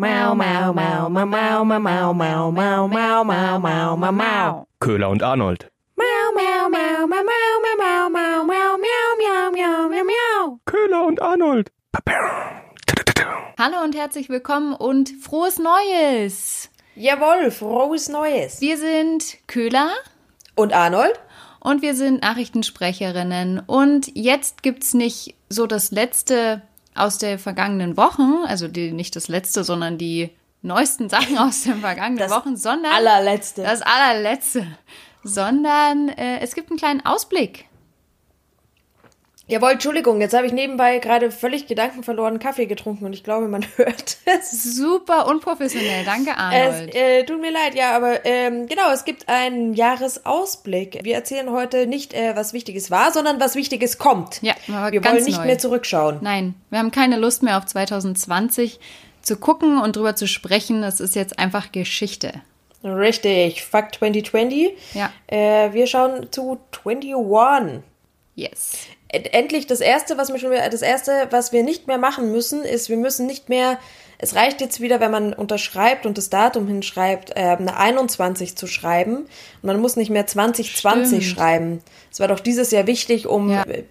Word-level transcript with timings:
Mau, 0.00 0.32
mau, 0.32 0.72
mau, 0.72 1.08
mau, 1.08 1.26
mau, 1.26 1.64
mau, 1.64 1.82
mau, 1.82 2.12
mau, 2.12 2.52
mau, 2.52 2.86
mau, 2.86 3.24
mau, 3.24 3.58
mau, 3.58 3.96
mau, 3.96 4.12
mau. 4.12 4.66
Köhler 4.78 5.08
und 5.10 5.24
Arnold. 5.24 5.66
Mau, 5.96 6.32
mau, 6.36 6.68
mau, 6.68 7.06
mau, 7.08 7.24
mau, 7.24 7.60
mau, 7.64 8.08
mau, 8.08 8.08
mau, 8.08 8.44
mau, 8.46 8.78
miau, 8.78 9.50
miau, 9.50 9.88
miau, 9.90 10.04
miau. 10.04 10.60
Köhler 10.66 11.04
und 11.04 11.20
Arnold. 11.20 11.72
Hallo 13.58 13.82
und 13.82 13.96
herzlich 13.96 14.28
willkommen 14.28 14.72
und 14.72 15.10
frohes 15.20 15.58
Neues! 15.58 16.70
Jawohl, 16.94 17.50
frohes 17.50 18.08
Neues. 18.08 18.60
Wir 18.60 18.76
sind 18.78 19.38
Köhler 19.48 19.90
Und 20.54 20.72
Arnold? 20.72 21.18
und 21.58 21.82
wir 21.82 21.96
sind 21.96 22.22
Nachrichtensprecherinnen. 22.22 23.62
Und 23.66 24.12
jetzt 24.14 24.62
gibt's 24.62 24.94
nicht 24.94 25.34
so 25.50 25.66
das 25.66 25.90
letzte 25.90 26.62
aus 26.98 27.18
der 27.18 27.38
vergangenen 27.38 27.96
Wochen, 27.96 28.44
also 28.46 28.68
die, 28.68 28.92
nicht 28.92 29.16
das 29.16 29.28
letzte, 29.28 29.64
sondern 29.64 29.98
die 29.98 30.30
neuesten 30.62 31.08
Sachen 31.08 31.38
aus 31.38 31.62
den 31.62 31.80
vergangenen 31.80 32.18
Das 32.18 32.30
Wochen, 32.30 32.56
sondern 32.56 32.92
allerletzte. 32.92 33.62
das 33.62 33.82
allerletzte, 33.82 34.66
sondern 35.22 36.08
äh, 36.08 36.40
es 36.40 36.54
gibt 36.54 36.70
einen 36.70 36.78
kleinen 36.78 37.04
Ausblick. 37.04 37.66
Jawohl, 39.50 39.72
Entschuldigung, 39.72 40.20
jetzt 40.20 40.34
habe 40.34 40.46
ich 40.46 40.52
nebenbei 40.52 40.98
gerade 40.98 41.30
völlig 41.30 41.66
gedankenverloren 41.66 42.38
Kaffee 42.38 42.66
getrunken 42.66 43.06
und 43.06 43.14
ich 43.14 43.24
glaube, 43.24 43.48
man 43.48 43.64
hört 43.76 44.18
es. 44.26 44.76
Super 44.76 45.26
unprofessionell, 45.26 46.04
danke 46.04 46.30
Es 46.32 46.36
Arnold. 46.36 46.94
äh, 46.94 47.24
tut 47.24 47.40
mir 47.40 47.50
leid, 47.50 47.74
ja, 47.74 47.96
aber 47.96 48.26
ähm, 48.26 48.66
genau, 48.66 48.90
es 48.92 49.04
gibt 49.06 49.26
einen 49.28 49.72
Jahresausblick. 49.74 51.00
Wir 51.02 51.14
erzählen 51.14 51.50
heute 51.50 51.86
nicht, 51.86 52.12
äh, 52.12 52.36
was 52.36 52.52
Wichtiges 52.52 52.90
war, 52.90 53.10
sondern 53.12 53.40
was 53.40 53.54
Wichtiges 53.56 53.96
kommt. 53.98 54.42
Ja, 54.42 54.54
aber 54.68 54.92
Wir 54.92 55.00
ganz 55.00 55.16
wollen 55.16 55.24
nicht 55.24 55.38
neu. 55.38 55.46
mehr 55.46 55.58
zurückschauen. 55.58 56.18
Nein, 56.20 56.54
wir 56.70 56.78
haben 56.78 56.90
keine 56.90 57.16
Lust 57.16 57.42
mehr 57.42 57.56
auf 57.58 57.64
2020 57.66 58.78
zu 59.22 59.36
gucken 59.36 59.80
und 59.80 59.96
drüber 59.96 60.14
zu 60.14 60.28
sprechen. 60.28 60.82
Das 60.82 61.00
ist 61.00 61.14
jetzt 61.14 61.38
einfach 61.38 61.72
Geschichte. 61.72 62.42
Richtig, 62.84 63.64
Fuck 63.64 63.94
2020. 63.98 64.72
Ja. 64.94 65.10
Äh, 65.26 65.72
wir 65.72 65.86
schauen 65.86 66.28
zu 66.30 66.58
21. 66.84 67.82
Yes. 68.36 68.72
End- 69.08 69.32
Endlich 69.32 69.66
das 69.66 69.80
erste, 69.80 70.18
was 70.18 70.30
wir 70.32 70.38
schon 70.38 70.50
das 70.52 70.82
erste, 70.82 71.12
was 71.30 71.52
wir 71.52 71.62
nicht 71.62 71.86
mehr 71.86 71.98
machen 71.98 72.30
müssen, 72.32 72.62
ist, 72.64 72.88
wir 72.88 72.96
müssen 72.96 73.26
nicht 73.26 73.48
mehr. 73.48 73.78
Es 74.18 74.34
reicht 74.34 74.60
jetzt 74.60 74.80
wieder, 74.80 74.98
wenn 75.00 75.10
man 75.12 75.32
unterschreibt 75.32 76.04
und 76.04 76.18
das 76.18 76.28
Datum 76.28 76.66
hinschreibt, 76.66 77.30
äh, 77.30 77.34
eine 77.58 77.76
21 77.76 78.56
zu 78.56 78.66
schreiben. 78.66 79.16
Und 79.18 79.28
man 79.62 79.80
muss 79.80 79.94
nicht 79.96 80.10
mehr 80.10 80.26
2020 80.26 81.22
Stimmt. 81.24 81.38
schreiben. 81.38 81.82
Es 82.10 82.18
war 82.20 82.28
doch 82.28 82.40
dieses 82.40 82.70
Jahr 82.72 82.86
wichtig, 82.86 83.26
um 83.28 83.50
Ja. 83.50 83.62
äh, 83.62 83.82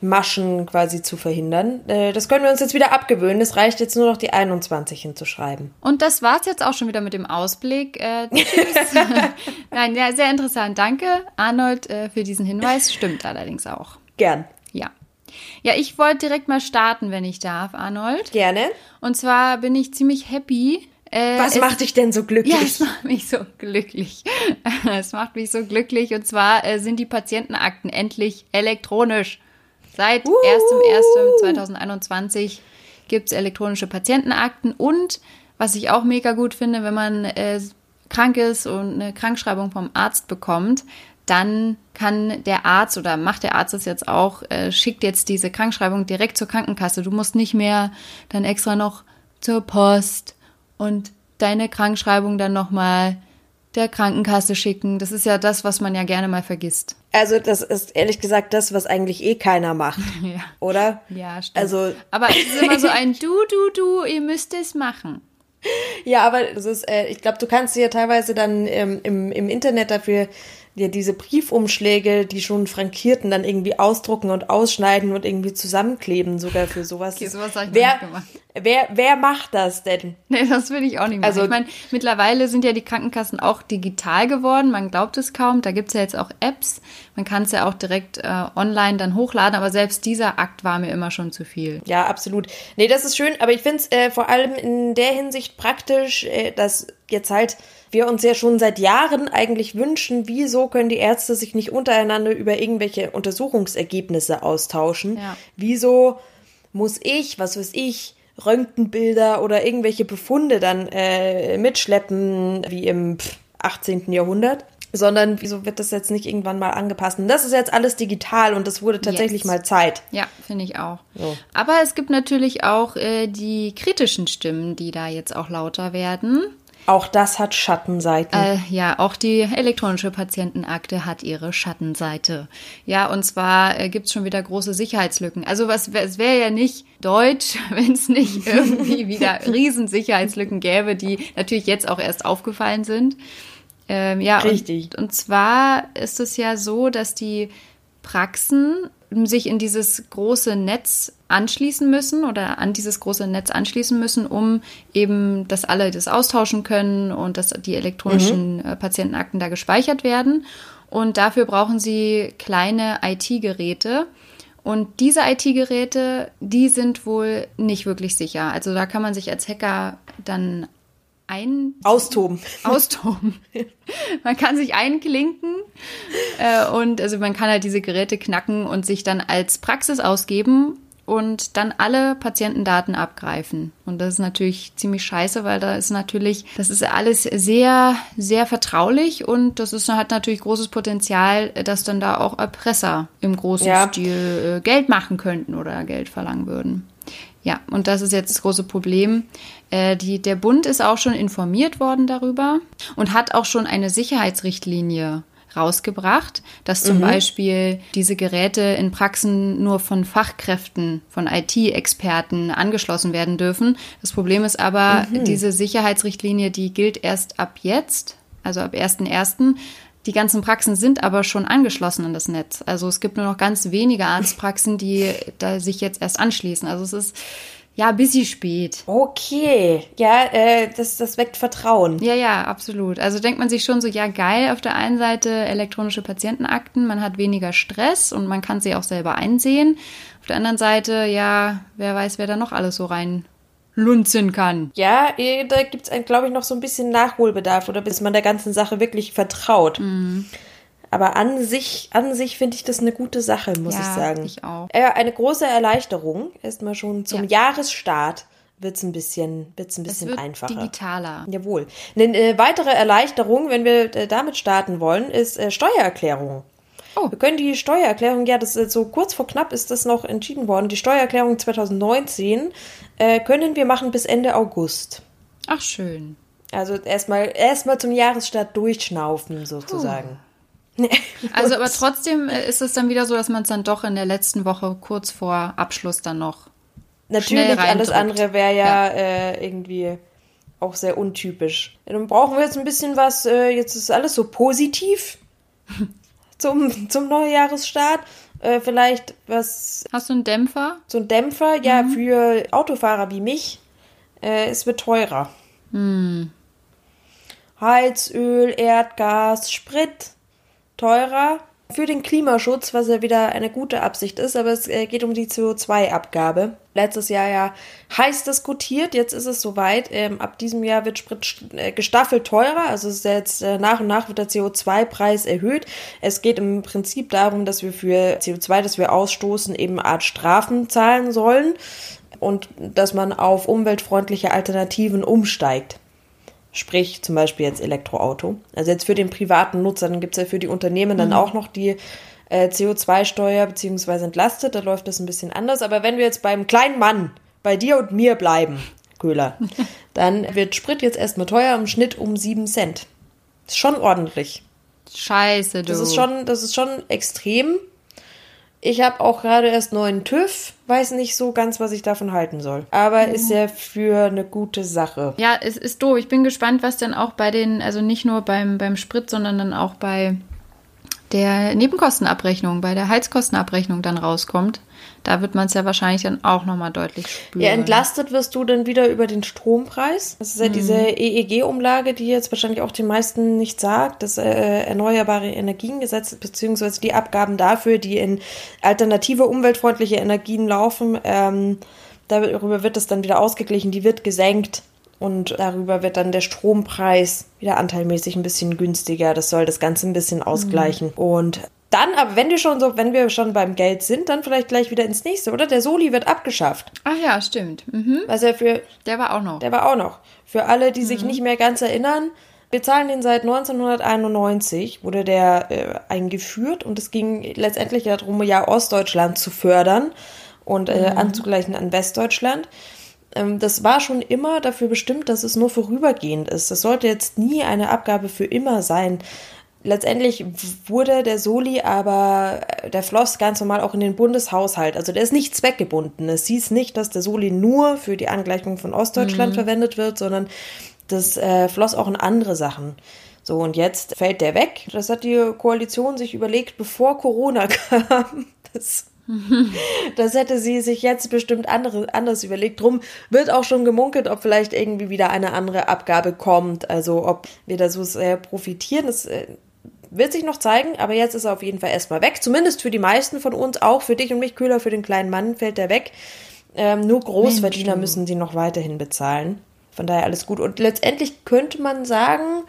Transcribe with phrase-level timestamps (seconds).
[0.00, 1.80] Betrugsmaschen quasi zu verhindern.
[1.88, 3.40] Äh, das können wir uns jetzt wieder abgewöhnen.
[3.40, 5.72] Es reicht jetzt nur noch die 21 hinzuschreiben.
[5.80, 8.00] Und das war's jetzt auch schon wieder mit dem Ausblick.
[8.00, 8.94] Äh, tschüss.
[9.70, 10.78] Nein, ja, sehr interessant.
[10.78, 11.06] Danke,
[11.36, 12.92] Arnold, äh, für diesen Hinweis.
[12.92, 13.98] Stimmt allerdings auch.
[14.16, 14.44] Gern.
[14.72, 14.90] Ja.
[15.62, 18.32] Ja, ich wollte direkt mal starten, wenn ich darf, Arnold.
[18.32, 18.64] Gerne.
[19.00, 20.88] Und zwar bin ich ziemlich happy.
[21.12, 22.54] Äh, Was es- macht dich denn so glücklich?
[22.54, 24.24] Ja, es macht mich so glücklich.
[24.90, 26.14] Es macht mich so glücklich.
[26.14, 29.38] Und zwar äh, sind die Patientenakten endlich elektronisch.
[30.00, 32.60] Seit 1.1.2021
[33.08, 34.72] gibt es elektronische Patientenakten.
[34.72, 35.20] Und
[35.58, 37.60] was ich auch mega gut finde, wenn man äh,
[38.08, 40.84] krank ist und eine Krankschreibung vom Arzt bekommt,
[41.26, 45.50] dann kann der Arzt oder macht der Arzt das jetzt auch, äh, schickt jetzt diese
[45.50, 47.02] Krankschreibung direkt zur Krankenkasse.
[47.02, 47.92] Du musst nicht mehr
[48.30, 49.04] dann extra noch
[49.42, 50.34] zur Post
[50.78, 53.18] und deine Krankschreibung dann nochmal
[53.74, 54.98] der Krankenkasse schicken.
[54.98, 56.96] Das ist ja das, was man ja gerne mal vergisst.
[57.12, 60.00] Also, das ist ehrlich gesagt das, was eigentlich eh keiner macht.
[60.22, 60.40] Ja.
[60.60, 61.00] Oder?
[61.08, 61.58] Ja, stimmt.
[61.58, 65.20] Also- Aber es ist immer so ein Du, du, du, ihr müsst es machen.
[66.04, 69.30] Ja, aber das ist, äh, ich glaube, du kannst dir ja teilweise dann ähm, im,
[69.30, 70.26] im Internet dafür
[70.76, 76.66] dir diese Briefumschläge, die schon frankierten, dann irgendwie ausdrucken und ausschneiden und irgendwie zusammenkleben, sogar
[76.66, 77.16] für sowas.
[77.16, 78.24] Okay, sowas hab ich wer, nicht gemacht.
[78.54, 80.16] Wer, wer macht das denn?
[80.28, 81.24] Nee, das will ich auch nicht machen.
[81.24, 84.70] Also- ich meine, mittlerweile sind ja die Krankenkassen auch digital geworden.
[84.70, 85.60] Man glaubt es kaum.
[85.60, 86.80] Da gibt's ja jetzt auch Apps.
[87.16, 89.56] Man kann es ja auch direkt äh, online dann hochladen.
[89.56, 91.82] Aber selbst dieser Akt war mir immer schon zu viel.
[91.86, 92.46] Ja, absolut.
[92.76, 96.24] Nee, das ist schön, aber ich finde es äh, vor allem in der Hinsicht praktisch,
[96.24, 97.56] äh, dass jetzt halt
[97.90, 102.30] wir uns ja schon seit Jahren eigentlich wünschen, wieso können die Ärzte sich nicht untereinander
[102.30, 105.16] über irgendwelche Untersuchungsergebnisse austauschen?
[105.16, 105.36] Ja.
[105.56, 106.18] Wieso
[106.72, 113.36] muss ich, was weiß ich, Röntgenbilder oder irgendwelche Befunde dann äh, mitschleppen, wie im pff,
[113.58, 114.12] 18.
[114.12, 114.64] Jahrhundert?
[114.92, 117.20] Sondern wieso wird das jetzt nicht irgendwann mal angepasst?
[117.20, 119.46] Und das ist jetzt alles digital und das wurde tatsächlich Yes.
[119.46, 120.02] mal Zeit.
[120.10, 120.98] Ja, finde ich auch.
[121.14, 121.36] So.
[121.54, 126.42] Aber es gibt natürlich auch äh, die kritischen Stimmen, die da jetzt auch lauter werden.
[126.90, 128.36] Auch das hat Schattenseiten.
[128.36, 132.48] Äh, ja, auch die elektronische Patientenakte hat ihre Schattenseite.
[132.84, 135.44] Ja, und zwar äh, gibt's schon wieder große Sicherheitslücken.
[135.44, 140.96] Also was, es wäre ja nicht deutsch, wenn es nicht irgendwie wieder riesen Sicherheitslücken gäbe,
[140.96, 143.16] die natürlich jetzt auch erst aufgefallen sind.
[143.88, 144.86] Ähm, ja, Richtig.
[144.86, 147.50] Und, und zwar ist es ja so, dass die
[148.02, 148.90] Praxen
[149.24, 154.62] sich in dieses große Netz anschließen müssen oder an dieses große Netz anschließen müssen, um
[154.94, 160.46] eben, dass alle das austauschen können und dass die elektronischen äh, Patientenakten da gespeichert werden.
[160.90, 164.06] Und dafür brauchen sie kleine IT-Geräte.
[164.62, 168.52] Und diese IT-Geräte, die sind wohl nicht wirklich sicher.
[168.52, 170.68] Also da kann man sich als Hacker dann
[171.30, 172.40] ein Austoben.
[172.64, 173.36] austoben.
[174.24, 175.54] man kann sich einklinken
[176.38, 180.76] äh, und also man kann halt diese Geräte knacken und sich dann als Praxis ausgeben
[181.06, 183.72] und dann alle Patientendaten abgreifen.
[183.84, 188.46] Und das ist natürlich ziemlich scheiße, weil da ist natürlich, das ist alles sehr, sehr
[188.46, 193.66] vertraulich und das ist, hat natürlich großes Potenzial, dass dann da auch Erpresser im großen
[193.66, 193.88] Ja.
[193.88, 196.86] Stil äh, Geld machen könnten oder Geld verlangen würden.
[197.42, 199.24] Ja, und das ist jetzt das große Problem.
[199.70, 202.60] Äh, die, der Bund ist auch schon informiert worden darüber
[202.96, 205.22] und hat auch schon eine Sicherheitsrichtlinie
[205.56, 213.36] rausgebracht, dass zum Beispiel diese Geräte in Praxen nur von Fachkräften, von IT-Experten angeschlossen werden
[213.36, 213.76] dürfen.
[214.00, 219.56] Das Problem ist aber, diese Sicherheitsrichtlinie, die gilt erst ab jetzt, also ab 1.1.
[220.06, 222.62] Die ganzen Praxen sind aber schon angeschlossen an das Netz.
[222.64, 226.66] Also es gibt nur noch ganz wenige Arztpraxen, die da sich jetzt erst anschließen.
[226.66, 227.16] Also es ist
[227.74, 228.82] ja ein bisschen spät.
[228.86, 231.98] Okay, ja, äh, das, das weckt Vertrauen.
[232.02, 232.98] Ja, ja, absolut.
[232.98, 237.02] Also denkt man sich schon so, ja geil, auf der einen Seite elektronische Patientenakten, man
[237.02, 239.78] hat weniger Stress und man kann sie auch selber einsehen.
[240.20, 243.24] Auf der anderen Seite, ja, wer weiß, wer da noch alles so rein
[243.80, 244.70] lunzen kann.
[244.74, 248.12] Ja, eh, da gibt es, glaube ich, noch so ein bisschen Nachholbedarf oder bis man
[248.12, 249.78] der ganzen Sache wirklich vertraut.
[249.80, 250.26] Mhm.
[250.92, 254.24] Aber an sich, an sich finde ich das eine gute Sache, muss Ja, ich sagen.
[254.24, 254.66] ich auch.
[254.72, 256.32] Äh, eine große Erleichterung.
[256.42, 257.44] Erstmal schon zum Ja.
[257.48, 258.26] Jahresstart
[258.58, 260.52] wird es ein bisschen, wird's ein Es bisschen wird einfacher.
[260.54, 261.26] digitaler.
[261.30, 261.66] Jawohl.
[261.96, 266.42] Eine äh, weitere Erleichterung, wenn wir äh, damit starten wollen, ist äh, Steuererklärung.
[267.00, 267.10] Oh.
[267.10, 270.48] Wir können die Steuererklärung, ja, das ist so kurz vor knapp ist das noch entschieden
[270.48, 270.68] worden.
[270.68, 272.52] Die Steuererklärung 2019
[272.98, 275.02] äh, können wir machen bis Ende August.
[275.46, 276.16] Ach, schön.
[276.52, 280.18] Also erstmal erstmal zum Jahresstart durchschnaufen sozusagen.
[281.32, 283.94] Also, aber trotzdem äh, ist es dann wieder so, dass man es dann doch in
[283.94, 286.48] der letzten Woche kurz vor Abschluss dann noch.
[287.08, 289.98] Natürlich, alles andere wäre ja, Äh, irgendwie
[290.60, 291.78] auch sehr untypisch.
[291.86, 295.18] Ja, Dann brauchen wir jetzt ein bisschen was, äh, jetzt ist alles so positiv
[296.40, 298.00] zum, zum Neujahresstart.
[298.40, 300.76] Äh, vielleicht was, Hast du einen Dämpfer?
[300.86, 303.60] so ein Dämpfer, ja, für Autofahrer wie mich.
[304.22, 305.30] Äh, es wird teurer.
[307.60, 310.12] Heizöl, Erdgas, Sprit,
[310.76, 311.40] teurer.
[311.72, 315.14] Für den Klimaschutz, was ja wieder eine gute Absicht ist, aber es äh, geht um
[315.14, 316.56] die CO2-Abgabe.
[316.74, 317.54] Letztes Jahr ja
[317.96, 319.88] heiß diskutiert, jetzt ist es soweit.
[319.90, 323.88] Ähm, ab diesem Jahr wird Sprit äh, gestaffelt teurer, also ist jetzt äh, nach und
[323.88, 325.66] nach wird der CO2-Preis erhöht.
[326.00, 330.04] Es geht im Prinzip darum, dass wir für CO2, das wir ausstoßen, eben eine Art
[330.04, 331.54] Strafen zahlen sollen
[332.20, 335.79] und dass man auf umweltfreundliche Alternativen umsteigt.
[336.52, 338.36] Sprich zum Beispiel jetzt Elektroauto.
[338.56, 341.32] Also jetzt für den privaten Nutzer, dann gibt es ja für die Unternehmen dann auch
[341.32, 341.76] noch die
[342.28, 344.54] äh, CO2-Steuer beziehungsweise entlastet.
[344.54, 345.62] Da läuft das ein bisschen anders.
[345.62, 347.12] Aber wenn wir jetzt beim kleinen Mann,
[347.42, 348.60] bei dir und mir bleiben,
[348.98, 349.38] Köhler,
[349.94, 352.86] dann wird Sprit jetzt erstmal teuer im Schnitt um 7 Cent.
[353.46, 354.42] Ist schon ordentlich.
[354.92, 355.72] Scheiße, du.
[355.72, 357.58] Das ist schon, das ist schon extrem.
[358.62, 362.40] Ich habe auch gerade erst neuen TÜV, weiß nicht so ganz, was ich davon halten
[362.40, 362.66] soll.
[362.70, 365.14] Aber ist ja für eine gute Sache.
[365.16, 365.96] Ja, es ist doof.
[365.96, 369.38] Ich bin gespannt, was dann auch bei den, also nicht nur beim, beim Sprit, sondern
[369.38, 370.16] dann auch bei
[371.12, 374.60] der Nebenkostenabrechnung, bei der Heizkostenabrechnung dann rauskommt.
[375.02, 377.42] Da wird man es ja wahrscheinlich dann auch nochmal deutlich spüren.
[377.42, 380.16] Ja, entlastet wirst du dann wieder über den Strompreis.
[380.18, 384.02] Das ist ja diese EEG-Umlage, die jetzt wahrscheinlich auch den meisten nicht sagt.
[384.02, 388.20] Das äh, Erneuerbare Energiengesetz, beziehungsweise die Abgaben dafür, die in
[388.62, 390.98] alternative umweltfreundliche Energien laufen.
[391.02, 391.58] Ähm,
[392.08, 394.62] darüber wird das dann wieder ausgeglichen, die wird gesenkt.
[395.00, 399.14] Und darüber wird dann der Strompreis wieder anteilmäßig ein bisschen günstiger.
[399.14, 400.90] Das soll das Ganze ein bisschen ausgleichen.
[400.94, 404.48] Und dann, aber wenn wir schon so, wenn wir schon beim Geld sind, dann vielleicht
[404.48, 405.46] gleich wieder ins nächste, oder?
[405.46, 406.70] Der Soli wird abgeschafft.
[406.84, 407.64] Ach ja, stimmt.
[407.72, 408.00] Mhm.
[408.08, 409.38] Was ja für, Der war auch noch.
[409.38, 410.00] der war auch noch.
[410.26, 410.86] Für alle, die Mhm.
[410.86, 412.10] sich nicht mehr ganz erinnern,
[412.50, 418.46] wir zahlen den seit 1991, wurde der äh, eingeführt und es ging letztendlich darum, ja
[418.48, 419.92] Ostdeutschland zu fördern
[420.44, 420.98] und äh, Mhm.
[420.98, 422.48] anzugleichen an Westdeutschland.
[423.14, 426.50] Ähm, das war schon immer dafür bestimmt, dass es nur vorübergehend ist.
[426.50, 428.98] Das sollte jetzt nie eine Abgabe für immer sein.
[429.62, 430.24] Letztendlich
[430.66, 434.76] wurde der Soli aber, äh, der floss ganz normal auch in den Bundeshaushalt.
[434.76, 436.08] Also der ist nicht zweckgebunden.
[436.08, 440.28] Es hieß nicht, dass der Soli nur für die Angleichung von Ostdeutschland verwendet wird, sondern
[440.88, 442.74] das äh, floss auch in andere Sachen.
[443.22, 444.66] So, und jetzt fällt der weg.
[444.72, 448.26] Das hat die Koalition sich überlegt, bevor Corona kam.
[448.52, 448.86] Das,
[449.96, 452.60] das hätte sie sich jetzt bestimmt andere, anders überlegt.
[452.60, 456.70] Drum wird auch schon gemunkelt, ob vielleicht irgendwie wieder eine andere Abgabe kommt.
[456.70, 458.86] Also ob wir da so sehr profitieren.
[458.86, 459.26] Das äh,
[459.90, 462.22] wird sich noch zeigen, aber jetzt ist er auf jeden Fall erstmal weg.
[462.22, 465.10] Zumindest für die meisten von uns, auch für dich und mich, Köhler, für den kleinen
[465.10, 465.92] Mann fällt der weg.
[466.54, 469.40] Ähm, nur Großverdiener müssen die noch weiterhin bezahlen.
[469.72, 470.40] Von daher alles gut.
[470.40, 472.44] Und letztendlich könnte man sagen,